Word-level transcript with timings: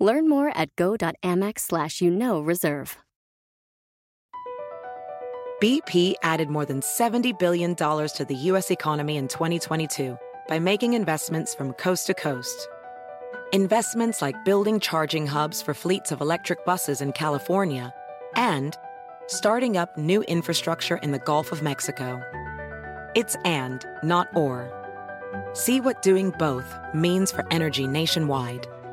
Learn 0.00 0.30
more 0.30 0.50
at 0.56 0.74
go.amex 0.76 1.60
slash 1.60 2.00
you 2.00 2.10
know 2.10 2.40
reserve. 2.40 2.96
BP 5.62 6.14
added 6.22 6.48
more 6.48 6.64
than 6.64 6.80
$70 6.80 7.38
billion 7.38 7.74
to 7.74 8.26
the 8.26 8.34
U.S. 8.34 8.70
economy 8.70 9.18
in 9.18 9.28
2022 9.28 10.18
by 10.48 10.58
making 10.58 10.94
investments 10.94 11.54
from 11.54 11.74
coast 11.74 12.06
to 12.06 12.14
coast. 12.14 12.66
Investments 13.52 14.22
like 14.22 14.42
building 14.46 14.80
charging 14.80 15.26
hubs 15.26 15.60
for 15.60 15.74
fleets 15.74 16.12
of 16.12 16.22
electric 16.22 16.64
buses 16.64 17.02
in 17.02 17.12
California 17.12 17.92
and 18.36 18.74
starting 19.26 19.76
up 19.76 19.98
new 19.98 20.22
infrastructure 20.22 20.96
in 20.96 21.12
the 21.12 21.18
Gulf 21.18 21.52
of 21.52 21.62
Mexico. 21.62 22.22
It's 23.14 23.36
and, 23.44 23.84
not 24.02 24.28
or. 24.34 24.72
See 25.52 25.82
what 25.82 26.00
doing 26.00 26.30
both 26.38 26.74
means 26.94 27.30
for 27.30 27.44
energy 27.50 27.86
nationwide 27.86 28.66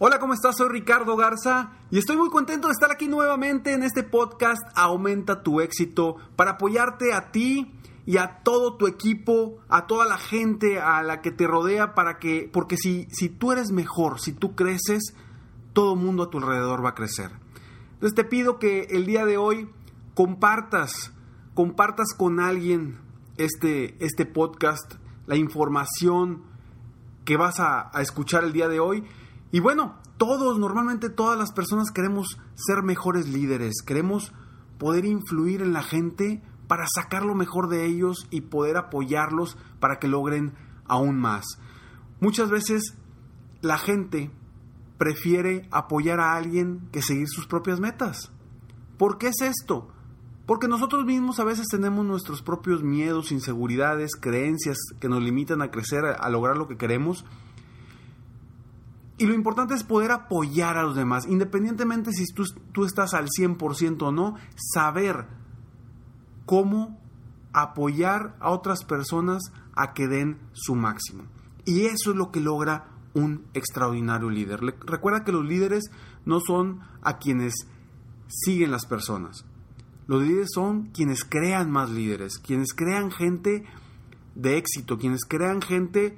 Hola, 0.00 0.20
¿cómo 0.20 0.32
estás? 0.32 0.56
Soy 0.56 0.68
Ricardo 0.68 1.16
Garza 1.16 1.72
y 1.90 1.98
estoy 1.98 2.16
muy 2.16 2.30
contento 2.30 2.68
de 2.68 2.72
estar 2.72 2.92
aquí 2.92 3.08
nuevamente 3.08 3.72
en 3.72 3.82
este 3.82 4.04
podcast 4.04 4.62
Aumenta 4.76 5.42
tu 5.42 5.60
éxito 5.60 6.14
para 6.36 6.52
apoyarte 6.52 7.12
a 7.12 7.32
ti 7.32 7.74
y 8.06 8.18
a 8.18 8.44
todo 8.44 8.76
tu 8.76 8.86
equipo, 8.86 9.56
a 9.68 9.88
toda 9.88 10.06
la 10.06 10.16
gente 10.16 10.78
a 10.78 11.02
la 11.02 11.20
que 11.20 11.32
te 11.32 11.48
rodea 11.48 11.96
para 11.96 12.20
que 12.20 12.48
porque 12.52 12.76
si 12.76 13.08
si 13.10 13.28
tú 13.28 13.50
eres 13.50 13.72
mejor, 13.72 14.20
si 14.20 14.32
tú 14.32 14.54
creces, 14.54 15.16
todo 15.72 15.96
mundo 15.96 16.22
a 16.22 16.30
tu 16.30 16.38
alrededor 16.38 16.84
va 16.84 16.90
a 16.90 16.94
crecer. 16.94 17.32
Entonces 17.94 18.14
te 18.14 18.22
pido 18.22 18.60
que 18.60 18.82
el 18.90 19.04
día 19.04 19.24
de 19.24 19.36
hoy 19.36 19.68
compartas, 20.14 21.12
compartas 21.54 22.14
con 22.16 22.38
alguien 22.38 23.00
este, 23.36 23.96
este 23.98 24.26
podcast, 24.26 24.94
la 25.26 25.34
información 25.34 26.44
que 27.24 27.36
vas 27.36 27.58
a 27.58 27.90
escuchar 28.00 28.44
el 28.44 28.52
día 28.52 28.68
de 28.68 28.78
hoy. 28.78 29.04
Y 29.50 29.60
bueno, 29.60 29.96
todos, 30.16 30.58
normalmente 30.58 31.08
todas 31.08 31.38
las 31.38 31.52
personas 31.52 31.90
queremos 31.90 32.38
ser 32.54 32.82
mejores 32.82 33.28
líderes, 33.28 33.82
queremos 33.84 34.32
poder 34.78 35.04
influir 35.04 35.62
en 35.62 35.72
la 35.72 35.82
gente 35.82 36.42
para 36.66 36.86
sacar 36.86 37.24
lo 37.24 37.34
mejor 37.34 37.68
de 37.68 37.86
ellos 37.86 38.26
y 38.30 38.42
poder 38.42 38.76
apoyarlos 38.76 39.56
para 39.80 39.98
que 39.98 40.08
logren 40.08 40.52
aún 40.86 41.18
más. 41.18 41.44
Muchas 42.20 42.50
veces 42.50 42.94
la 43.60 43.78
gente 43.78 44.30
prefiere 44.98 45.68
apoyar 45.70 46.20
a 46.20 46.34
alguien 46.34 46.88
que 46.92 47.02
seguir 47.02 47.28
sus 47.28 47.46
propias 47.46 47.80
metas. 47.80 48.30
¿Por 48.98 49.18
qué 49.18 49.28
es 49.28 49.40
esto? 49.40 49.88
Porque 50.44 50.66
nosotros 50.66 51.04
mismos 51.04 51.38
a 51.38 51.44
veces 51.44 51.66
tenemos 51.70 52.04
nuestros 52.04 52.42
propios 52.42 52.82
miedos, 52.82 53.32
inseguridades, 53.32 54.12
creencias 54.20 54.78
que 54.98 55.08
nos 55.08 55.22
limitan 55.22 55.62
a 55.62 55.70
crecer, 55.70 56.04
a, 56.04 56.28
lograr 56.30 56.56
lo 56.56 56.66
que 56.66 56.76
queremos. 56.76 57.24
Y 59.18 59.26
lo 59.26 59.34
importante 59.34 59.74
es 59.74 59.82
poder 59.82 60.12
apoyar 60.12 60.76
a 60.76 60.84
los 60.84 60.94
demás, 60.94 61.26
independientemente 61.26 62.12
si 62.12 62.24
tú, 62.32 62.44
tú 62.72 62.84
estás 62.84 63.14
al 63.14 63.26
100% 63.28 64.02
o 64.02 64.12
no, 64.12 64.36
saber 64.56 65.26
cómo 66.46 67.00
apoyar 67.52 68.36
a 68.40 68.50
otras 68.50 68.84
personas 68.84 69.52
a 69.74 69.92
que 69.92 70.06
den 70.06 70.38
su 70.52 70.76
máximo. 70.76 71.24
Y 71.64 71.86
eso 71.86 72.12
es 72.12 72.16
lo 72.16 72.30
que 72.30 72.40
logra 72.40 72.88
un 73.14 73.46
extraordinario 73.54 74.30
líder. 74.30 74.60
Recuerda 74.60 75.24
que 75.24 75.32
los 75.32 75.44
líderes 75.44 75.90
no 76.24 76.40
son 76.40 76.80
a 77.02 77.18
quienes 77.18 77.54
siguen 78.28 78.70
las 78.70 78.86
personas. 78.86 79.44
Los 80.06 80.22
líderes 80.22 80.48
son 80.54 80.90
quienes 80.90 81.24
crean 81.24 81.70
más 81.70 81.90
líderes, 81.90 82.38
quienes 82.38 82.72
crean 82.72 83.10
gente 83.10 83.64
de 84.34 84.56
éxito, 84.56 84.96
quienes 84.96 85.24
crean 85.26 85.60
gente 85.60 86.16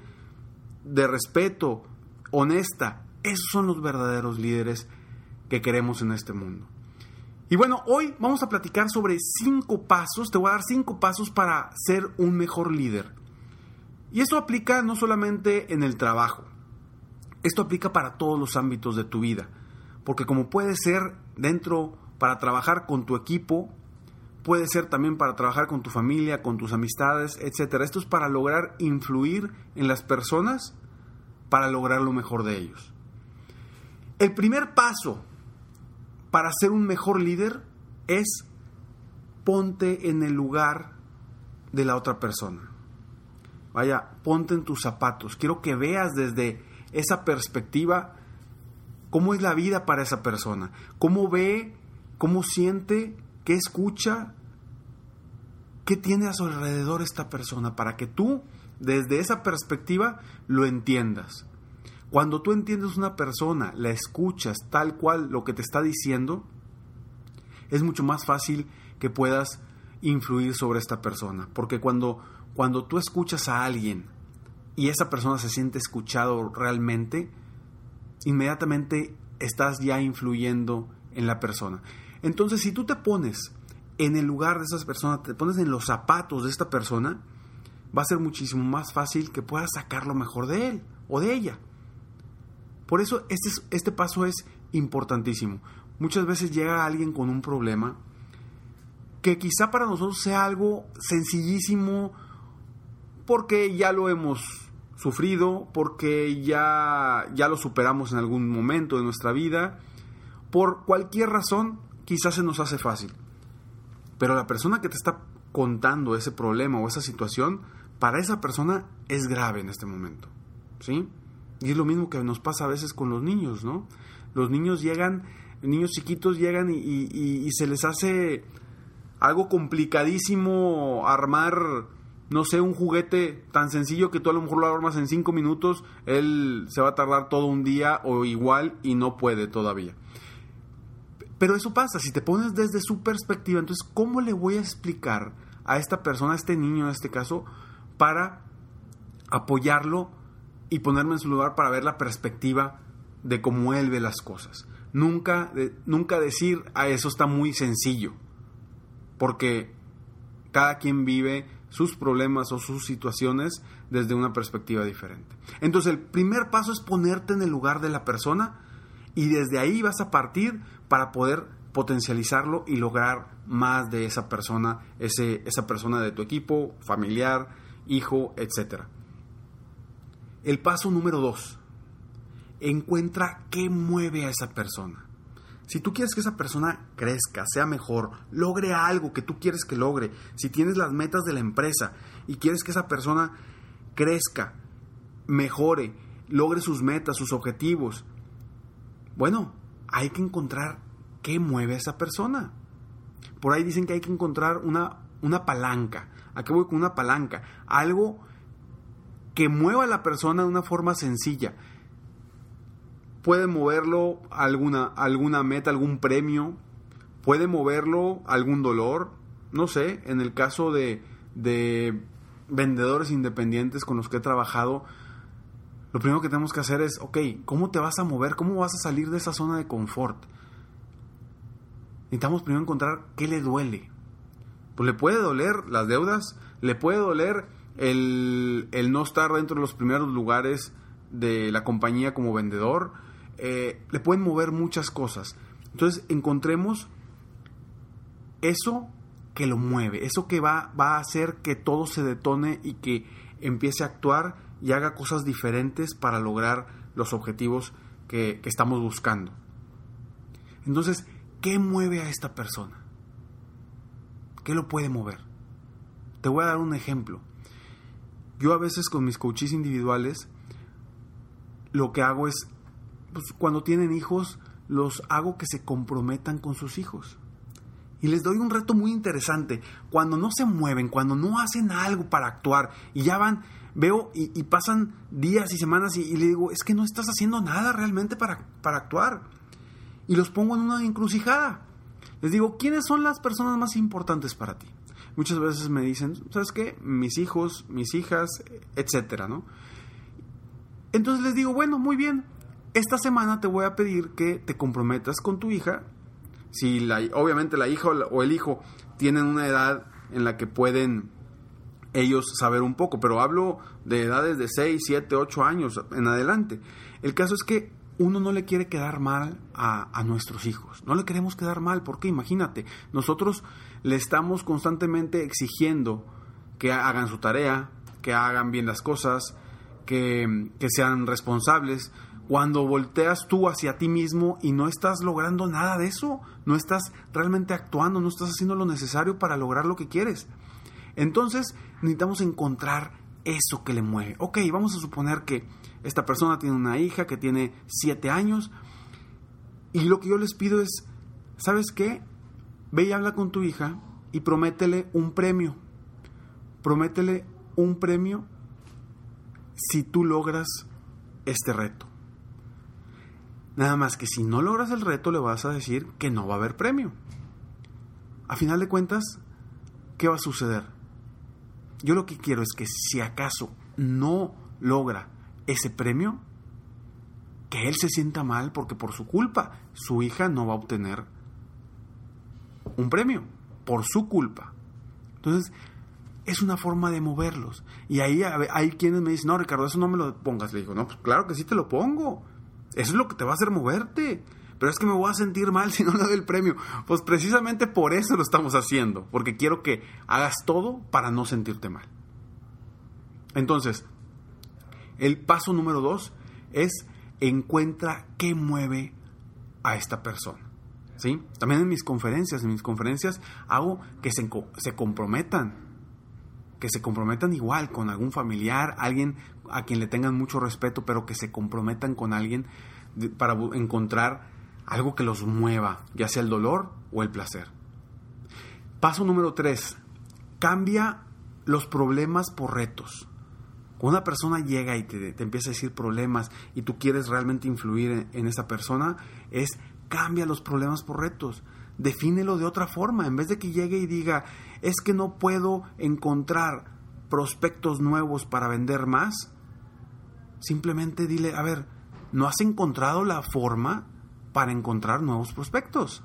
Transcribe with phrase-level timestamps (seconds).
[0.84, 1.82] de respeto,
[2.30, 3.04] honesta.
[3.22, 4.88] Esos son los verdaderos líderes
[5.48, 6.66] que queremos en este mundo.
[7.50, 11.30] Y bueno, hoy vamos a platicar sobre cinco pasos, te voy a dar cinco pasos
[11.30, 13.12] para ser un mejor líder.
[14.12, 16.44] Y esto aplica no solamente en el trabajo,
[17.42, 19.48] esto aplica para todos los ámbitos de tu vida,
[20.04, 23.68] porque como puede ser dentro para trabajar con tu equipo,
[24.44, 27.80] puede ser también para trabajar con tu familia, con tus amistades, etc.
[27.82, 30.76] Esto es para lograr influir en las personas,
[31.50, 32.92] para lograr lo mejor de ellos.
[34.18, 35.24] El primer paso
[36.30, 37.62] para ser un mejor líder
[38.06, 38.44] es
[39.44, 40.92] ponte en el lugar
[41.72, 42.70] de la otra persona.
[43.72, 45.36] Vaya, ponte en tus zapatos.
[45.36, 46.62] Quiero que veas desde
[46.92, 48.16] esa perspectiva
[49.10, 51.74] cómo es la vida para esa persona, cómo ve,
[52.18, 54.34] cómo siente, qué escucha,
[55.84, 58.42] qué tiene a su alrededor esta persona, para que tú
[58.80, 61.46] desde esa perspectiva lo entiendas.
[62.10, 66.44] Cuando tú entiendes una persona, la escuchas tal cual lo que te está diciendo,
[67.70, 68.66] es mucho más fácil
[68.98, 69.60] que puedas
[70.00, 71.48] influir sobre esta persona.
[71.52, 72.20] Porque cuando,
[72.54, 74.06] cuando tú escuchas a alguien
[74.74, 77.30] y esa persona se siente escuchado realmente,
[78.24, 81.82] inmediatamente estás ya influyendo en la persona.
[82.22, 83.52] Entonces, si tú te pones
[83.98, 87.20] en el lugar de esas personas, te pones en los zapatos de esta persona,
[87.96, 91.32] va a ser muchísimo más fácil que puedas sacar lo mejor de él o de
[91.32, 91.58] ella.
[92.86, 95.60] Por eso este, este paso es importantísimo.
[95.98, 97.96] Muchas veces llega alguien con un problema
[99.22, 102.12] que quizá para nosotros sea algo sencillísimo
[103.26, 109.32] porque ya lo hemos sufrido, porque ya, ya lo superamos en algún momento de nuestra
[109.32, 109.78] vida.
[110.50, 113.12] Por cualquier razón, quizás se nos hace fácil.
[114.18, 115.20] Pero la persona que te está
[115.52, 117.60] contando ese problema o esa situación,
[118.00, 120.28] para esa persona es grave en este momento.
[120.80, 121.06] ¿Sí?
[121.60, 123.86] Y es lo mismo que nos pasa a veces con los niños, ¿no?
[124.34, 125.24] Los niños llegan,
[125.62, 128.44] niños chiquitos llegan y, se les hace
[129.20, 131.54] algo complicadísimo armar,
[132.30, 135.32] no sé, un juguete tan sencillo que tú a lo mejor lo armas en cinco
[135.32, 139.94] minutos, él se va a tardar todo un día o igual y no puede todavía.
[141.38, 145.34] Pero eso pasa, si te pones desde su perspectiva, entonces, ¿cómo le voy a explicar
[145.64, 147.44] a esta persona, a este niño en este caso,
[148.00, 148.40] para
[149.30, 150.10] apoyarlo
[150.70, 152.80] y ponerme en su lugar para ver la perspectiva
[153.22, 154.66] de cómo él ve las cosas?
[154.94, 155.52] Nunca,
[155.84, 158.14] nunca decir a eso está muy sencillo,
[159.18, 159.74] porque
[160.50, 165.36] cada quien vive sus problemas o sus situaciones desde una perspectiva diferente.
[165.60, 168.62] Entonces el primer paso es ponerte en el lugar de la persona
[169.14, 171.44] y desde ahí vas a partir para poder
[171.74, 178.32] potencializarlo y lograr más de esa persona, ese, esa persona de tu equipo, familiar, hijo,
[178.36, 178.84] etc.
[180.44, 181.58] El paso número dos,
[182.60, 185.04] encuentra qué mueve a esa persona.
[185.66, 189.76] Si tú quieres que esa persona crezca, sea mejor, logre algo que tú quieres que
[189.76, 191.92] logre, si tienes las metas de la empresa
[192.26, 193.32] y quieres que esa persona
[193.94, 194.54] crezca,
[195.26, 195.94] mejore,
[196.28, 198.04] logre sus metas, sus objetivos,
[199.16, 199.52] bueno,
[199.88, 200.78] hay que encontrar
[201.22, 202.52] qué mueve a esa persona.
[203.40, 206.08] Por ahí dicen que hay que encontrar una, una palanca.
[206.34, 207.42] ¿A qué voy con una palanca?
[207.66, 208.18] Algo
[209.34, 211.54] que mueva a la persona de una forma sencilla.
[213.22, 216.54] Puede moverlo alguna, alguna meta, algún premio.
[217.22, 219.10] Puede moverlo algún dolor.
[219.52, 221.02] No sé, en el caso de,
[221.34, 222.00] de
[222.48, 224.84] vendedores independientes con los que he trabajado,
[225.92, 228.36] lo primero que tenemos que hacer es, ok, ¿cómo te vas a mover?
[228.36, 230.24] ¿Cómo vas a salir de esa zona de confort?
[232.04, 233.89] Necesitamos primero encontrar qué le duele.
[234.74, 237.46] Pues le puede doler las deudas, le puede doler
[237.76, 240.72] el, no estar dentro de los primeros lugares
[241.10, 242.92] de la compañía como vendedor,
[243.38, 245.36] eh, le pueden mover muchas cosas.
[245.72, 246.88] Entonces encontremos
[248.42, 248.88] eso
[249.34, 253.06] que lo mueve, eso que va, va a hacer que todo se detone y que
[253.40, 257.72] empiece a actuar y haga cosas diferentes para lograr los objetivos
[258.08, 259.32] que, estamos buscando.
[260.66, 261.06] Entonces,
[261.40, 262.79] ¿qué mueve a esta persona?
[264.44, 265.18] ¿Qué lo puede mover?
[266.20, 267.20] Te voy a dar un ejemplo.
[268.38, 270.28] Yo a veces con mis coaches individuales
[271.72, 272.48] lo que hago es,
[273.12, 274.38] pues, cuando tienen hijos,
[274.68, 277.18] los hago que se comprometan con sus hijos.
[278.00, 279.60] Y les doy un reto muy interesante.
[279.90, 284.42] Cuando no se mueven, cuando no hacen algo para actuar y ya van veo y,
[284.44, 288.46] pasan días y semanas y, le digo, es que no estás haciendo nada realmente para,
[288.62, 289.22] para actuar.
[290.08, 291.62] Y los pongo en una encrucijada.
[292.22, 294.66] Les digo, ¿quiénes son las personas más importantes para ti?
[295.16, 296.76] Muchas veces me dicen, ¿sabes qué?
[296.82, 298.28] Mis hijos, mis hijas,
[298.76, 299.44] etcétera, ¿no?
[300.92, 302.24] Entonces les digo, bueno, muy bien,
[302.74, 305.82] esta semana te voy a pedir que te comprometas con tu hija.
[306.50, 308.60] Si la, obviamente la hija o el hijo
[308.96, 311.10] tienen una edad en la que pueden
[311.92, 316.60] ellos saber un poco, pero hablo de edades de 6, 7, 8 años en adelante.
[317.02, 321.04] El caso es que uno no le quiere quedar mal a, nuestros hijos, no le
[321.04, 323.44] queremos quedar mal, porque imagínate, nosotros
[323.82, 326.06] le estamos constantemente exigiendo
[326.58, 327.70] que hagan su tarea,
[328.02, 329.36] que hagan bien las cosas,
[329.84, 331.92] que, que sean responsables,
[332.30, 336.92] cuando volteas tú hacia ti mismo y no estás logrando nada de eso, no estás
[337.12, 340.28] realmente actuando, no estás haciendo lo necesario para lograr lo que quieres.
[340.94, 342.92] Entonces necesitamos encontrar
[343.24, 344.14] eso que le mueve.
[344.18, 345.44] Ok, vamos a suponer que
[345.82, 348.50] esta persona tiene una hija que tiene 7 años
[349.72, 350.84] y lo que yo les pido es,
[351.36, 352.02] ¿sabes qué?
[352.72, 353.78] Ve y habla con tu hija
[354.12, 355.56] y prométele un premio.
[356.62, 357.24] Prométele
[357.56, 358.26] un premio
[359.54, 360.46] si tú logras
[361.24, 361.86] este reto.
[363.56, 366.34] Nada más que si no logras el reto le vas a decir que no va
[366.34, 366.92] a haber premio.
[368.28, 369.18] A final de cuentas,
[369.98, 370.64] ¿qué va a suceder?
[371.82, 375.08] Yo lo que quiero es que si acaso no logra
[375.52, 376.18] ese premio,
[377.48, 381.04] que él se sienta mal porque por su culpa su hija no va a obtener
[382.76, 383.24] un premio,
[383.64, 384.52] por su culpa.
[385.16, 385.52] Entonces,
[386.24, 387.64] es una forma de moverlos.
[387.88, 390.52] Y ahí hay quienes me dicen, no, Ricardo, eso no me lo pongas.
[390.52, 392.22] Le digo, no, pues claro que sí te lo pongo.
[392.74, 394.22] Eso es lo que te va a hacer moverte
[394.60, 396.54] pero es que me voy a sentir mal si no le doy el premio.
[396.86, 401.70] Pues precisamente por eso lo estamos haciendo, porque quiero que hagas todo para no sentirte
[401.70, 401.88] mal.
[403.34, 403.86] Entonces,
[405.00, 406.12] el paso número dos
[406.52, 406.86] es
[407.20, 408.94] encuentra qué mueve
[409.62, 410.38] a esta persona.
[410.96, 411.20] ¿Sí?
[411.38, 414.28] También en mis conferencias, en mis conferencias hago que se,
[414.58, 415.54] se comprometan,
[416.58, 419.16] que se comprometan igual con algún familiar, alguien
[419.50, 422.46] a quien le tengan mucho respeto, pero que se comprometan con alguien
[423.16, 424.28] para encontrar
[424.66, 427.48] algo que los mueva, ya sea el dolor o el placer.
[428.78, 429.78] Paso número tres,
[430.38, 431.02] cambia
[431.44, 433.08] los problemas por retos.
[433.80, 437.90] Cuando una persona llega y te, empieza a decir problemas y tú quieres realmente influir
[437.90, 438.98] en, en esa persona,
[439.30, 439.58] es
[439.88, 441.42] cambia los problemas por retos.
[441.78, 443.06] Defínelo de otra forma.
[443.06, 444.26] En vez de que llegue y diga,
[444.60, 446.76] es que no puedo encontrar
[447.08, 449.32] prospectos nuevos para vender más,
[450.40, 451.64] simplemente dile, a ver,
[452.12, 453.86] ¿no has encontrado la forma
[454.34, 456.02] para encontrar nuevos prospectos?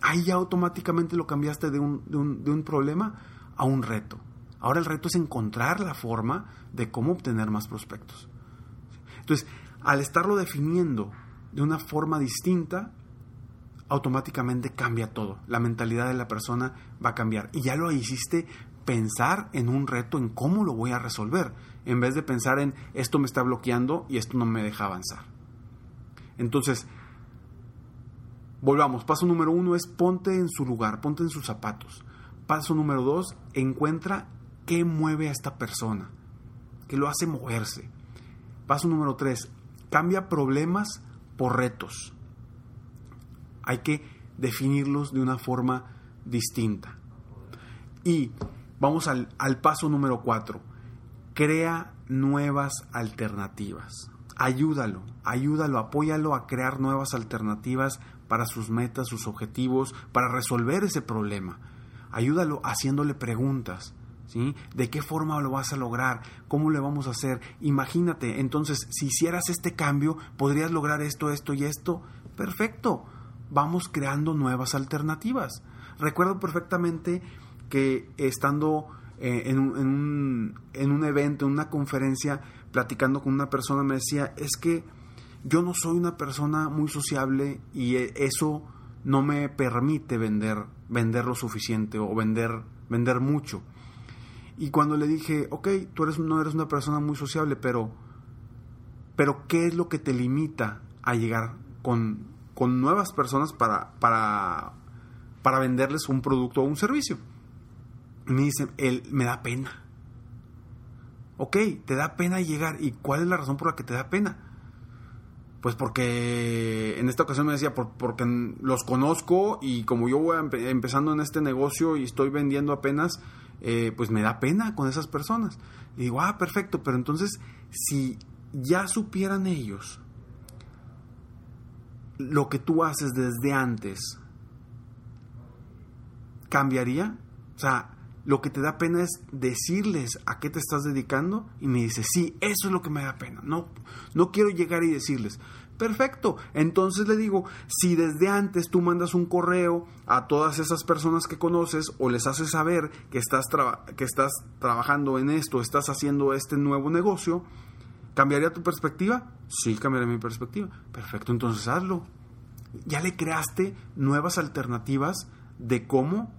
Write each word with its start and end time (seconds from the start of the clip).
Ahí 0.00 0.24
ya 0.24 0.36
automáticamente 0.36 1.14
lo 1.14 1.26
cambiaste 1.26 1.70
de 1.70 1.78
un, 1.78 2.04
de 2.06 2.16
un, 2.16 2.42
de 2.42 2.50
un 2.50 2.62
problema 2.62 3.20
a 3.54 3.66
un 3.66 3.82
reto. 3.82 4.18
Ahora 4.60 4.78
el 4.78 4.84
reto 4.84 5.08
es 5.08 5.14
encontrar 5.14 5.80
la 5.80 5.94
forma 5.94 6.52
de 6.72 6.90
cómo 6.90 7.12
obtener 7.12 7.50
más 7.50 7.66
prospectos. 7.66 8.28
Entonces, 9.20 9.46
al 9.82 10.00
estarlo 10.00 10.36
definiendo 10.36 11.10
de 11.52 11.62
una 11.62 11.78
forma 11.78 12.18
distinta, 12.18 12.92
automáticamente 13.88 14.70
cambia 14.70 15.12
todo. 15.12 15.38
La 15.46 15.60
mentalidad 15.60 16.06
de 16.08 16.14
la 16.14 16.28
persona 16.28 16.74
va 17.04 17.10
a 17.10 17.14
cambiar. 17.14 17.50
Y 17.52 17.62
ya 17.62 17.74
lo 17.76 17.90
hiciste 17.90 18.46
pensar 18.84 19.50
en 19.52 19.68
un 19.68 19.86
reto, 19.86 20.18
en 20.18 20.28
cómo 20.28 20.64
lo 20.64 20.74
voy 20.74 20.92
a 20.92 20.98
resolver, 20.98 21.52
en 21.84 22.00
vez 22.00 22.14
de 22.14 22.22
pensar 22.22 22.58
en 22.58 22.74
esto 22.94 23.18
me 23.18 23.26
está 23.26 23.42
bloqueando 23.42 24.06
y 24.08 24.16
esto 24.16 24.36
no 24.36 24.46
me 24.46 24.62
deja 24.62 24.86
avanzar. 24.86 25.24
Entonces, 26.38 26.86
volvamos. 28.62 29.04
Paso 29.04 29.26
número 29.26 29.52
uno 29.52 29.74
es 29.74 29.86
ponte 29.86 30.34
en 30.34 30.48
su 30.48 30.64
lugar, 30.64 31.00
ponte 31.00 31.22
en 31.22 31.30
sus 31.30 31.46
zapatos. 31.46 32.04
Paso 32.46 32.74
número 32.74 33.02
dos, 33.02 33.36
encuentra 33.54 34.28
qué 34.66 34.84
mueve 34.84 35.28
a 35.28 35.32
esta 35.32 35.56
persona, 35.58 36.10
qué 36.88 36.96
lo 36.96 37.08
hace 37.08 37.26
moverse. 37.26 37.88
Paso 38.66 38.88
número 38.88 39.16
tres, 39.16 39.50
cambia 39.90 40.28
problemas 40.28 41.02
por 41.36 41.56
retos. 41.56 42.12
Hay 43.62 43.78
que 43.78 44.04
definirlos 44.38 45.12
de 45.12 45.20
una 45.20 45.38
forma 45.38 45.84
distinta. 46.24 46.96
Y 48.04 48.30
vamos 48.78 49.08
al, 49.08 49.28
paso 49.60 49.88
número 49.88 50.22
cuatro. 50.22 50.60
Crea 51.34 51.92
nuevas 52.08 52.72
alternativas. 52.92 54.10
Ayúdalo, 54.36 55.02
ayúdalo, 55.24 55.78
apóyalo 55.78 56.34
a 56.34 56.46
crear 56.46 56.80
nuevas 56.80 57.12
alternativas 57.14 58.00
para 58.26 58.46
sus 58.46 58.70
metas, 58.70 59.08
sus 59.08 59.26
objetivos, 59.26 59.94
para 60.12 60.28
resolver 60.32 60.84
ese 60.84 61.02
problema. 61.02 61.58
Ayúdalo 62.10 62.60
haciéndole 62.64 63.14
preguntas. 63.14 63.94
¿Sí? 64.30 64.54
¿De 64.76 64.88
qué 64.90 65.02
forma 65.02 65.40
lo 65.40 65.50
vas 65.50 65.72
a 65.72 65.76
lograr? 65.76 66.22
¿Cómo 66.46 66.70
le 66.70 66.78
vamos 66.78 67.08
a 67.08 67.10
hacer? 67.10 67.40
Imagínate, 67.60 68.38
entonces, 68.38 68.86
si 68.90 69.06
hicieras 69.06 69.48
este 69.48 69.74
cambio, 69.74 70.18
podrías 70.36 70.70
lograr 70.70 71.02
esto, 71.02 71.30
esto 71.30 71.52
y 71.52 71.64
esto. 71.64 72.02
Perfecto. 72.36 73.04
Vamos 73.50 73.88
creando 73.88 74.32
nuevas 74.34 74.76
alternativas. 74.76 75.64
Recuerdo 75.98 76.38
perfectamente 76.38 77.22
que 77.68 78.08
estando 78.18 78.86
eh, 79.18 79.42
en, 79.46 79.58
un, 79.58 80.54
en 80.74 80.92
un 80.92 81.04
evento, 81.04 81.46
en 81.46 81.52
una 81.52 81.68
conferencia, 81.68 82.40
platicando 82.70 83.20
con 83.20 83.32
una 83.34 83.50
persona, 83.50 83.82
me 83.82 83.96
decía, 83.96 84.32
es 84.36 84.56
que 84.56 84.84
yo 85.42 85.62
no 85.62 85.74
soy 85.74 85.96
una 85.96 86.16
persona 86.16 86.68
muy 86.68 86.88
sociable 86.88 87.60
y 87.74 87.96
eh, 87.96 88.12
eso 88.14 88.62
no 89.04 89.22
me 89.22 89.48
permite 89.48 90.18
vender, 90.18 90.66
vender 90.88 91.24
lo 91.24 91.34
suficiente 91.34 91.98
o 91.98 92.14
vender, 92.14 92.62
vender 92.88 93.20
mucho. 93.20 93.62
Y 94.58 94.70
cuando 94.70 94.96
le 94.96 95.06
dije, 95.06 95.48
ok, 95.50 95.68
tú 95.94 96.04
eres, 96.04 96.18
no 96.18 96.40
eres 96.40 96.54
una 96.54 96.68
persona 96.68 97.00
muy 97.00 97.16
sociable, 97.16 97.56
pero, 97.56 97.90
pero 99.16 99.46
¿qué 99.48 99.66
es 99.66 99.74
lo 99.74 99.88
que 99.88 99.98
te 99.98 100.12
limita 100.12 100.82
a 101.02 101.14
llegar 101.14 101.54
con, 101.82 102.26
con 102.54 102.80
nuevas 102.80 103.12
personas 103.12 103.52
para, 103.52 103.92
para, 104.00 104.72
para 105.42 105.58
venderles 105.58 106.08
un 106.08 106.20
producto 106.20 106.62
o 106.62 106.64
un 106.64 106.76
servicio? 106.76 107.18
Y 108.26 108.32
me 108.32 108.42
dice, 108.42 108.68
él 108.76 109.02
me 109.10 109.24
da 109.24 109.42
pena. 109.42 109.82
Ok, 111.38 111.56
te 111.86 111.94
da 111.94 112.16
pena 112.16 112.40
llegar. 112.40 112.76
¿Y 112.80 112.92
cuál 112.92 113.22
es 113.22 113.26
la 113.26 113.38
razón 113.38 113.56
por 113.56 113.68
la 113.68 113.76
que 113.76 113.82
te 113.82 113.94
da 113.94 114.10
pena? 114.10 114.50
Pues 115.60 115.74
porque 115.74 116.98
en 116.98 117.08
esta 117.08 117.24
ocasión 117.24 117.46
me 117.46 117.52
decía, 117.52 117.74
porque 117.74 118.24
los 118.60 118.82
conozco 118.82 119.58
y 119.60 119.84
como 119.84 120.08
yo 120.08 120.18
voy 120.18 120.38
empezando 120.52 121.12
en 121.12 121.20
este 121.20 121.42
negocio 121.42 121.96
y 121.96 122.04
estoy 122.04 122.30
vendiendo 122.30 122.72
apenas, 122.72 123.20
eh, 123.60 123.92
pues 123.96 124.10
me 124.10 124.22
da 124.22 124.40
pena 124.40 124.74
con 124.74 124.88
esas 124.88 125.06
personas. 125.06 125.58
Y 125.96 126.02
digo, 126.02 126.20
ah, 126.20 126.38
perfecto, 126.38 126.82
pero 126.82 126.96
entonces 126.96 127.40
si 127.70 128.18
ya 128.52 128.88
supieran 128.88 129.46
ellos 129.46 130.00
lo 132.18 132.48
que 132.48 132.58
tú 132.58 132.84
haces 132.84 133.12
desde 133.12 133.52
antes, 133.52 134.18
¿cambiaría? 136.48 137.16
O 137.56 137.58
sea, 137.58 137.96
lo 138.24 138.42
que 138.42 138.50
te 138.50 138.60
da 138.60 138.76
pena 138.76 139.02
es 139.02 139.20
decirles 139.32 140.18
a 140.26 140.38
qué 140.38 140.50
te 140.50 140.58
estás 140.58 140.82
dedicando 140.82 141.48
y 141.60 141.68
me 141.68 141.80
dice, 141.80 142.02
sí, 142.04 142.36
eso 142.40 142.66
es 142.66 142.72
lo 142.72 142.82
que 142.82 142.90
me 142.90 143.02
da 143.02 143.16
pena. 143.16 143.40
No, 143.42 143.68
no 144.14 144.30
quiero 144.30 144.50
llegar 144.50 144.84
y 144.84 144.90
decirles, 144.90 145.40
Perfecto. 145.80 146.36
Entonces 146.52 147.08
le 147.08 147.16
digo, 147.16 147.46
si 147.66 147.96
desde 147.96 148.28
antes 148.28 148.68
tú 148.68 148.82
mandas 148.82 149.14
un 149.14 149.24
correo 149.24 149.86
a 150.04 150.26
todas 150.26 150.58
esas 150.58 150.84
personas 150.84 151.26
que 151.26 151.38
conoces 151.38 151.92
o 151.98 152.10
les 152.10 152.26
haces 152.26 152.50
saber 152.50 152.90
que 153.10 153.16
estás, 153.16 153.46
que 153.96 154.04
estás 154.04 154.30
trabajando 154.58 155.18
en 155.18 155.30
esto, 155.30 155.62
estás 155.62 155.88
haciendo 155.88 156.34
este 156.34 156.58
nuevo 156.58 156.90
negocio, 156.90 157.44
¿cambiaría 158.12 158.52
tu 158.52 158.62
perspectiva? 158.62 159.32
Sí, 159.48 159.74
cambiaría 159.76 160.06
mi 160.06 160.18
perspectiva. 160.18 160.68
Perfecto, 160.92 161.32
entonces 161.32 161.66
hazlo. 161.66 162.04
Ya 162.84 163.00
le 163.00 163.16
creaste 163.16 163.74
nuevas 163.96 164.36
alternativas 164.36 165.28
de 165.58 165.86
cómo 165.86 166.30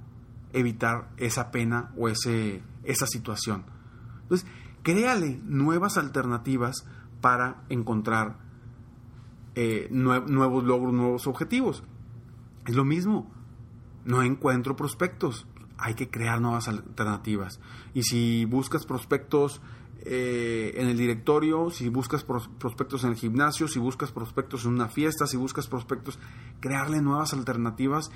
evitar 0.54 1.10
esa 1.18 1.50
pena 1.50 1.92
o 1.98 2.10
ese, 2.10 2.62
esa 2.84 3.08
situación. 3.08 3.66
Entonces, 4.22 4.48
créale 4.84 5.42
nuevas 5.46 5.98
alternativas 5.98 6.86
para 7.22 7.64
encontrar 7.70 8.51
eh, 9.56 9.88
nuevos 9.92 10.64
logros, 10.64 10.94
nuevos 10.94 11.28
objetivos. 11.28 11.84
Es 12.66 12.76
lo 12.76 12.86
mismo. 12.86 13.32
No 14.06 14.24
encuentro 14.24 14.76
prospectos. 14.76 15.48
Hay 15.78 15.96
que 15.96 16.10
crear 16.10 16.42
nuevas 16.42 16.68
alternativas. 16.68 17.60
Y 17.94 18.04
si 18.04 18.46
buscas 18.46 18.86
prospectos 18.86 19.62
eh, 20.04 20.74
en 20.78 20.88
el 20.88 20.98
directorio, 20.98 21.70
si 21.70 21.90
buscas 21.90 22.24
prospectos 22.24 23.04
en 23.04 23.12
el 23.12 23.16
gimnasio, 23.16 23.68
si 23.68 23.80
buscas 23.80 24.12
prospectos 24.12 24.66
en 24.66 24.72
una 24.72 24.88
fiesta, 24.88 25.28
si 25.28 25.38
buscas 25.38 25.68
prospectos, 25.68 26.18
crearle 26.60 27.02
nuevas 27.02 27.34
alternativas 27.34 28.12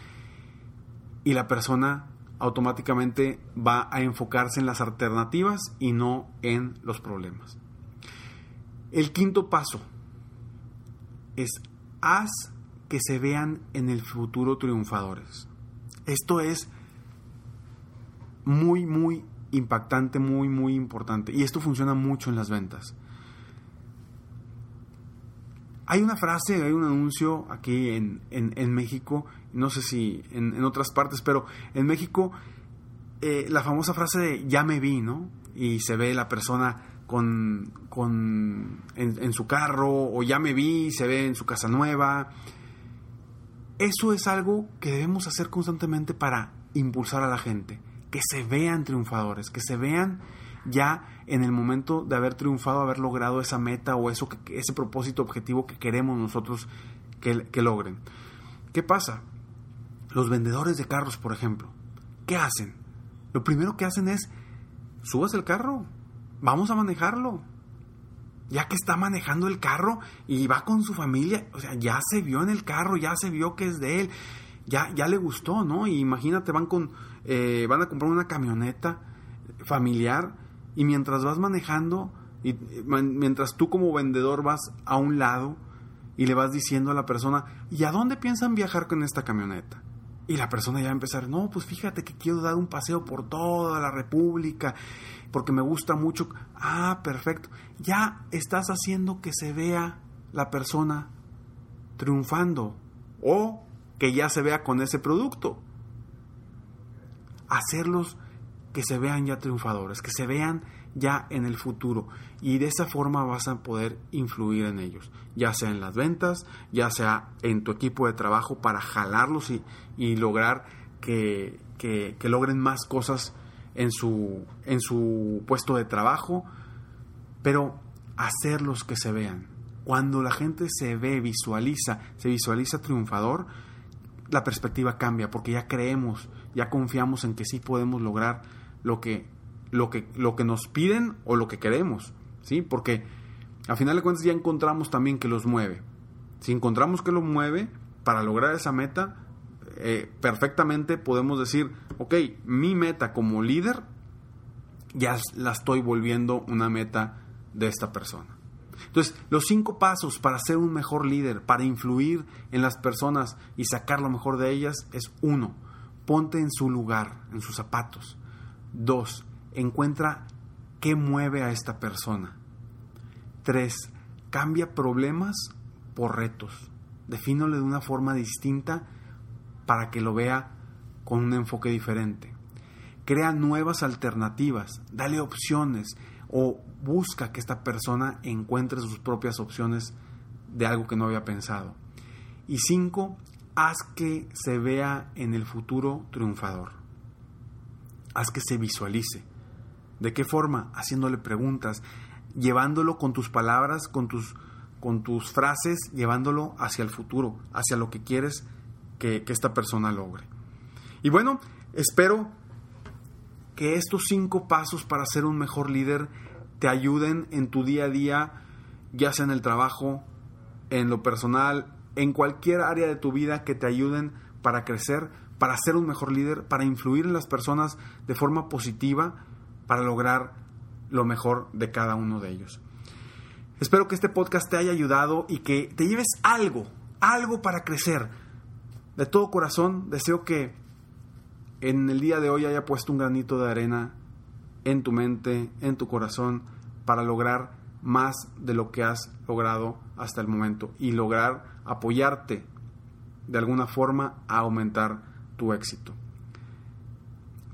y 1.23 1.33
la 1.33 1.47
persona 1.47 2.07
automáticamente 2.39 3.39
va 3.55 3.87
a 3.91 4.01
enfocarse 4.01 4.59
en 4.59 4.65
las 4.65 4.81
alternativas 4.81 5.61
y 5.79 5.91
no 5.91 6.27
en 6.41 6.77
los 6.81 7.01
problemas. 7.01 7.57
El 8.91 9.11
quinto 9.11 9.49
paso, 9.49 9.79
es 11.35 11.49
haz 12.01 12.31
que 12.89 12.99
se 13.01 13.19
vean 13.19 13.61
en 13.73 13.89
el 13.89 14.01
futuro 14.01 14.57
triunfadores. 14.57 15.47
Esto 16.05 16.39
es 16.39 16.69
muy, 18.45 18.85
muy 18.85 19.23
impactante, 19.51 20.19
muy, 20.19 20.49
muy 20.49 20.75
importante. 20.75 21.31
Y 21.31 21.43
esto 21.43 21.59
funciona 21.59 21.93
mucho 21.93 22.29
en 22.29 22.35
las 22.35 22.49
ventas. 22.49 22.95
Hay 25.87 26.01
una 26.01 26.15
frase, 26.15 26.63
hay 26.63 26.71
un 26.71 26.83
anuncio 26.83 27.45
aquí 27.51 27.89
en, 27.89 28.21
en, 28.31 28.73
México, 28.73 29.25
no 29.53 29.69
sé 29.69 29.83
si 29.83 30.23
en, 30.31 30.63
otras 30.63 30.91
partes, 30.91 31.21
pero 31.21 31.45
en 31.75 31.85
México 31.85 32.31
eh, 33.21 33.45
la 33.49 33.61
famosa 33.61 33.93
frase 33.93 34.19
de 34.19 34.47
ya 34.47 34.63
me 34.63 34.79
vi, 34.79 35.01
¿no? 35.01 35.29
Y 35.53 35.79
se 35.81 35.95
ve 35.95 36.13
la 36.15 36.27
persona 36.27 36.94
con, 37.07 37.71
con 37.89 38.81
en, 38.95 39.33
su 39.33 39.47
carro 39.47 39.91
o 39.91 40.23
ya 40.23 40.39
me 40.39 40.53
vi, 40.53 40.91
se 40.91 41.07
ve 41.07 41.25
en 41.25 41.35
su 41.35 41.45
casa 41.45 41.67
nueva. 41.67 42.29
Eso 43.77 44.13
es 44.13 44.27
algo 44.27 44.67
que 44.79 44.91
debemos 44.91 45.27
hacer 45.27 45.49
constantemente 45.49 46.13
para 46.13 46.53
impulsar 46.73 47.23
a 47.23 47.29
la 47.29 47.37
gente, 47.37 47.79
que 48.09 48.21
se 48.23 48.43
vean 48.43 48.83
triunfadores, 48.83 49.49
que 49.49 49.61
se 49.61 49.77
vean 49.77 50.21
ya 50.65 51.21
en 51.27 51.43
el 51.43 51.51
momento 51.51 52.03
de 52.03 52.15
haber 52.15 52.33
triunfado, 52.33 52.81
haber 52.81 52.99
logrado 52.99 53.41
esa 53.41 53.59
meta 53.59 53.95
o 53.95 54.09
eso, 54.09 54.27
ese 54.49 54.73
propósito 54.73 55.21
objetivo 55.21 55.67
que 55.67 55.77
queremos 55.77 56.17
nosotros 56.17 56.67
que, 57.21 57.47
que 57.47 57.61
logren. 57.61 57.97
¿Qué 58.73 58.81
pasa? 58.81 59.21
Los 60.09 60.29
vendedores 60.29 60.77
de 60.77 60.85
carros, 60.85 61.17
por 61.17 61.33
ejemplo, 61.33 61.69
¿qué 62.25 62.37
hacen? 62.37 62.73
Lo 63.33 63.43
primero 63.43 63.75
que 63.77 63.85
hacen 63.85 64.07
es, 64.07 64.29
subas 65.03 65.33
el 65.33 65.43
carro, 65.43 65.85
vamos 66.45 66.69
a 66.69 66.75
manejarlo. 66.75 67.41
Ya 68.49 68.67
que 68.67 68.75
está 68.75 68.95
manejando 68.95 69.47
el 69.47 69.59
carro 69.59 69.99
y 70.27 70.45
va 70.45 70.61
con 70.61 70.83
su 70.83 70.93
familia, 70.93 71.47
o 71.53 71.59
sea, 71.59 71.73
ya 71.73 71.99
se 72.07 72.21
vio 72.21 72.43
en 72.43 72.49
el 72.49 72.63
carro, 72.63 72.95
ya 72.95 73.15
se 73.15 73.31
vio 73.31 73.55
que 73.55 73.65
es 73.65 73.79
de 73.79 74.01
él. 74.01 74.09
ya, 74.67 74.93
ya 74.95 75.07
le 75.07 75.17
gustó, 75.17 75.63
¿no? 75.63 75.87
Y 75.87 75.99
imagínate, 75.99 76.51
van, 76.51 76.67
con, 76.67 76.91
eh, 77.23 77.65
van 77.67 77.81
a 77.81 77.87
comprar 77.87 78.11
una 78.11 78.27
camioneta 78.27 79.01
familiar 79.65 80.35
y 80.75 80.85
mientras 80.85 81.23
vas 81.23 81.39
manejando, 81.39 82.11
y 82.43 82.53
mientras 82.53 83.55
tú 83.57 83.69
como 83.69 83.91
vendedor 83.93 84.43
vas 84.43 84.59
a 84.85 84.97
un 84.97 85.17
lado 85.17 85.57
y 86.17 86.27
le 86.27 86.35
vas 86.35 86.51
diciendo 86.51 86.91
a 86.91 86.93
la 86.93 87.05
persona, 87.05 87.65
¿y 87.71 87.83
a 87.83 87.91
dónde 87.91 88.17
piensan 88.17 88.55
viajar 88.55 88.87
con 88.87 89.03
esta 89.03 89.23
camioneta? 89.23 89.81
Y 90.27 90.37
la 90.37 90.49
persona 90.49 90.79
ya 90.79 90.85
va 90.85 90.91
a 90.91 90.93
empezar, 90.93 91.29
no, 91.29 91.49
pues 91.49 91.65
fíjate 91.65 92.03
que 92.03 92.15
quiero 92.15 92.41
dar 92.41 92.55
un 92.55 92.67
paseo 92.67 93.05
por 93.05 93.29
toda 93.29 93.79
la 93.79 93.91
República, 93.91 94.73
porque 95.31 95.51
me 95.51 95.61
gusta 95.61 95.95
mucho. 95.95 96.29
Ah, 96.55 97.01
perfecto. 97.03 97.49
Ya 97.77 98.25
estás 98.31 98.67
haciendo 98.67 99.21
que 99.21 99.31
se 99.33 99.53
vea 99.53 99.99
la 100.31 100.49
persona 100.49 101.09
triunfando 101.97 102.75
o 103.21 103.63
que 103.99 104.13
ya 104.13 104.29
se 104.29 104.41
vea 104.41 104.63
con 104.63 104.81
ese 104.81 104.99
producto. 104.99 105.59
Hacerlos 107.47 108.17
que 108.73 108.83
se 108.83 108.97
vean 108.97 109.25
ya 109.25 109.37
triunfadores, 109.37 110.01
que 110.01 110.11
se 110.11 110.25
vean 110.25 110.63
ya 110.95 111.27
en 111.29 111.45
el 111.45 111.57
futuro. 111.57 112.07
Y 112.41 112.57
de 112.57 112.67
esa 112.67 112.85
forma 112.85 113.23
vas 113.23 113.47
a 113.47 113.61
poder 113.61 113.99
influir 114.11 114.65
en 114.65 114.79
ellos, 114.79 115.11
ya 115.35 115.53
sea 115.53 115.69
en 115.69 115.79
las 115.79 115.93
ventas, 115.93 116.45
ya 116.71 116.89
sea 116.89 117.29
en 117.43 117.63
tu 117.63 117.71
equipo 117.71 118.07
de 118.07 118.13
trabajo 118.13 118.61
para 118.61 118.81
jalarlos 118.81 119.51
y, 119.97 120.15
lograr 120.15 120.65
que, 121.01 121.59
que, 121.77 122.15
logren 122.23 122.57
más 122.59 122.85
cosas 122.85 123.35
en 123.75 123.91
su, 123.91 124.45
en 124.65 124.79
su 124.79 125.43
puesto 125.45 125.75
de 125.75 125.85
trabajo, 125.85 126.45
pero 127.43 127.79
hacerlos 128.17 128.83
que 128.83 128.95
se 128.95 129.11
vean. 129.11 129.47
Cuando 129.83 130.23
la 130.23 130.31
gente 130.31 130.65
se 130.69 130.95
ve, 130.95 131.19
visualiza, 131.19 131.99
se 132.17 132.29
visualiza 132.29 132.81
triunfador, 132.81 133.45
la 134.31 134.43
perspectiva 134.43 134.97
cambia 134.97 135.29
porque 135.29 135.51
ya 135.51 135.67
creemos, 135.67 136.29
ya 136.55 136.69
confiamos 136.69 137.23
en 137.23 137.35
que 137.35 137.45
sí 137.45 137.59
podemos 137.59 138.01
lograr 138.01 138.41
lo 138.81 138.99
que, 138.99 139.27
lo 139.75 139.89
que, 139.89 140.07
lo 140.15 140.35
que 140.35 140.43
nos 140.43 140.67
piden 140.67 141.15
o 141.25 141.35
lo 141.35 141.47
que 141.47 141.59
queremos, 141.59 142.13
¿sí? 142.41 142.61
Porque 142.61 143.05
al 143.67 143.77
final 143.77 143.95
de 143.95 144.01
cuentas 144.01 144.23
ya 144.23 144.31
encontramos 144.31 144.89
también 144.89 145.19
que 145.19 145.27
los 145.27 145.45
mueve. 145.45 145.81
Si 146.39 146.51
encontramos 146.51 147.01
que 147.01 147.11
lo 147.11 147.21
mueve 147.21 147.67
para 148.03 148.23
lograr 148.23 148.53
esa 148.55 148.71
meta, 148.71 149.17
eh, 149.77 150.11
perfectamente 150.21 150.97
podemos 150.97 151.39
decir, 151.39 151.71
ok, 151.97 152.13
mi 152.45 152.75
meta 152.75 153.13
como 153.13 153.41
líder 153.41 153.83
ya 154.93 155.17
la 155.35 155.51
estoy 155.51 155.81
volviendo 155.81 156.45
una 156.47 156.69
meta 156.69 157.17
de 157.53 157.67
esta 157.67 157.91
persona. 157.91 158.37
Entonces, 158.87 159.15
los 159.29 159.45
cinco 159.45 159.79
pasos 159.79 160.19
para 160.19 160.39
ser 160.39 160.57
un 160.57 160.71
mejor 160.71 161.05
líder, 161.05 161.41
para 161.41 161.63
influir 161.63 162.25
en 162.51 162.61
las 162.61 162.77
personas 162.77 163.37
y 163.57 163.65
sacar 163.65 164.01
lo 164.01 164.09
mejor 164.09 164.37
de 164.37 164.51
ellas 164.51 164.87
es 164.93 165.11
uno, 165.21 165.55
ponte 166.05 166.39
en 166.39 166.51
su 166.51 166.69
lugar, 166.69 167.23
en 167.31 167.41
sus 167.41 167.55
zapatos. 167.55 168.17
Dos, 168.73 169.25
encuentra 169.55 170.27
qué 170.79 170.95
mueve 170.95 171.43
a 171.43 171.51
esta 171.51 171.79
persona. 171.79 172.37
Tres, 173.43 173.89
cambia 174.29 174.73
problemas 174.73 175.35
por 175.93 176.17
retos. 176.17 176.69
Defínole 177.07 177.57
de 177.57 177.63
una 177.63 177.81
forma 177.81 178.13
distinta 178.13 178.87
para 179.65 179.89
que 179.91 180.01
lo 180.01 180.13
vea 180.13 180.51
con 181.03 181.23
un 181.23 181.33
enfoque 181.33 181.69
diferente. 181.69 182.33
Crea 183.05 183.31
nuevas 183.31 183.83
alternativas, 183.83 184.81
dale 184.91 185.19
opciones 185.19 185.95
o 186.29 186.59
busca 186.83 187.31
que 187.31 187.39
esta 187.39 187.63
persona 187.63 188.19
encuentre 188.23 188.81
sus 188.81 188.99
propias 188.99 189.39
opciones 189.39 189.93
de 190.53 190.65
algo 190.65 190.87
que 190.87 190.95
no 190.95 191.05
había 191.05 191.23
pensado. 191.23 191.75
Y 192.47 192.57
cinco, 192.57 193.17
haz 193.55 193.77
que 193.95 194.27
se 194.33 194.57
vea 194.57 195.11
en 195.15 195.33
el 195.33 195.45
futuro 195.45 196.05
triunfador. 196.11 196.73
Haz 198.13 198.31
que 198.31 198.41
se 198.41 198.57
visualice. 198.57 199.23
¿De 199.99 200.13
qué 200.13 200.25
forma? 200.25 200.71
Haciéndole 200.73 201.17
preguntas, 201.17 201.81
llevándolo 202.35 202.97
con 202.97 203.13
tus 203.13 203.29
palabras, 203.29 203.87
con 203.87 204.07
tus, 204.07 204.35
con 204.79 205.03
tus 205.03 205.31
frases, 205.31 205.79
llevándolo 205.93 206.55
hacia 206.59 206.83
el 206.83 206.89
futuro, 206.89 207.37
hacia 207.53 207.77
lo 207.77 207.89
que 207.89 208.03
quieres 208.03 208.45
que, 208.99 209.23
que 209.23 209.33
esta 209.33 209.53
persona 209.53 209.91
logre. 209.91 210.25
Y 211.01 211.09
bueno, 211.09 211.39
espero 211.73 212.29
que 213.55 213.75
estos 213.75 214.03
cinco 214.07 214.47
pasos 214.47 214.83
para 214.85 215.05
ser 215.05 215.25
un 215.25 215.37
mejor 215.37 215.69
líder 215.69 216.09
te 216.59 216.67
ayuden 216.67 217.27
en 217.31 217.49
tu 217.49 217.63
día 217.63 217.85
a 217.85 217.89
día, 217.89 218.41
ya 218.91 219.13
sea 219.13 219.25
en 219.25 219.31
el 219.31 219.41
trabajo, 219.41 220.03
en 220.69 220.89
lo 220.89 221.03
personal, 221.03 221.73
en 221.95 222.13
cualquier 222.13 222.61
área 222.61 222.87
de 222.87 222.95
tu 222.95 223.11
vida 223.11 223.43
que 223.43 223.55
te 223.55 223.67
ayuden 223.67 224.13
para 224.41 224.65
crecer, 224.65 225.09
para 225.39 225.57
ser 225.57 225.75
un 225.75 225.87
mejor 225.87 226.11
líder, 226.11 226.43
para 226.47 226.65
influir 226.65 227.05
en 227.05 227.13
las 227.13 227.27
personas 227.27 227.77
de 228.07 228.15
forma 228.15 228.49
positiva, 228.49 229.25
para 229.67 229.83
lograr 229.83 230.33
lo 230.89 231.05
mejor 231.05 231.49
de 231.53 231.71
cada 231.71 231.95
uno 231.95 232.19
de 232.19 232.29
ellos. 232.29 232.61
Espero 233.59 233.87
que 233.87 233.95
este 233.95 234.09
podcast 234.09 234.49
te 234.49 234.57
haya 234.57 234.71
ayudado 234.71 235.25
y 235.29 235.39
que 235.39 235.69
te 235.75 235.87
lleves 235.87 236.07
algo, 236.23 236.65
algo 236.99 237.41
para 237.41 237.63
crecer. 237.63 238.09
De 238.97 239.05
todo 239.05 239.31
corazón 239.31 239.89
deseo 239.89 240.23
que 240.23 240.53
en 241.61 241.89
el 241.89 241.99
día 241.99 242.19
de 242.19 242.29
hoy 242.29 242.45
haya 242.45 242.65
puesto 242.65 242.91
un 242.91 242.99
granito 242.99 243.39
de 243.39 243.49
arena 243.49 243.93
en 244.65 244.83
tu 244.83 244.91
mente, 244.91 245.49
en 245.61 245.77
tu 245.77 245.87
corazón, 245.87 246.43
para 246.85 247.03
lograr 247.03 247.51
más 247.81 248.15
de 248.37 248.53
lo 248.53 248.71
que 248.71 248.83
has 248.83 249.11
logrado 249.27 249.77
hasta 249.95 250.21
el 250.21 250.27
momento 250.27 250.71
y 250.79 250.91
lograr 250.91 251.45
apoyarte 251.65 252.43
de 253.27 253.37
alguna 253.37 253.67
forma 253.67 254.15
a 254.27 254.39
aumentar 254.39 255.01
tu 255.37 255.53
éxito. 255.53 255.93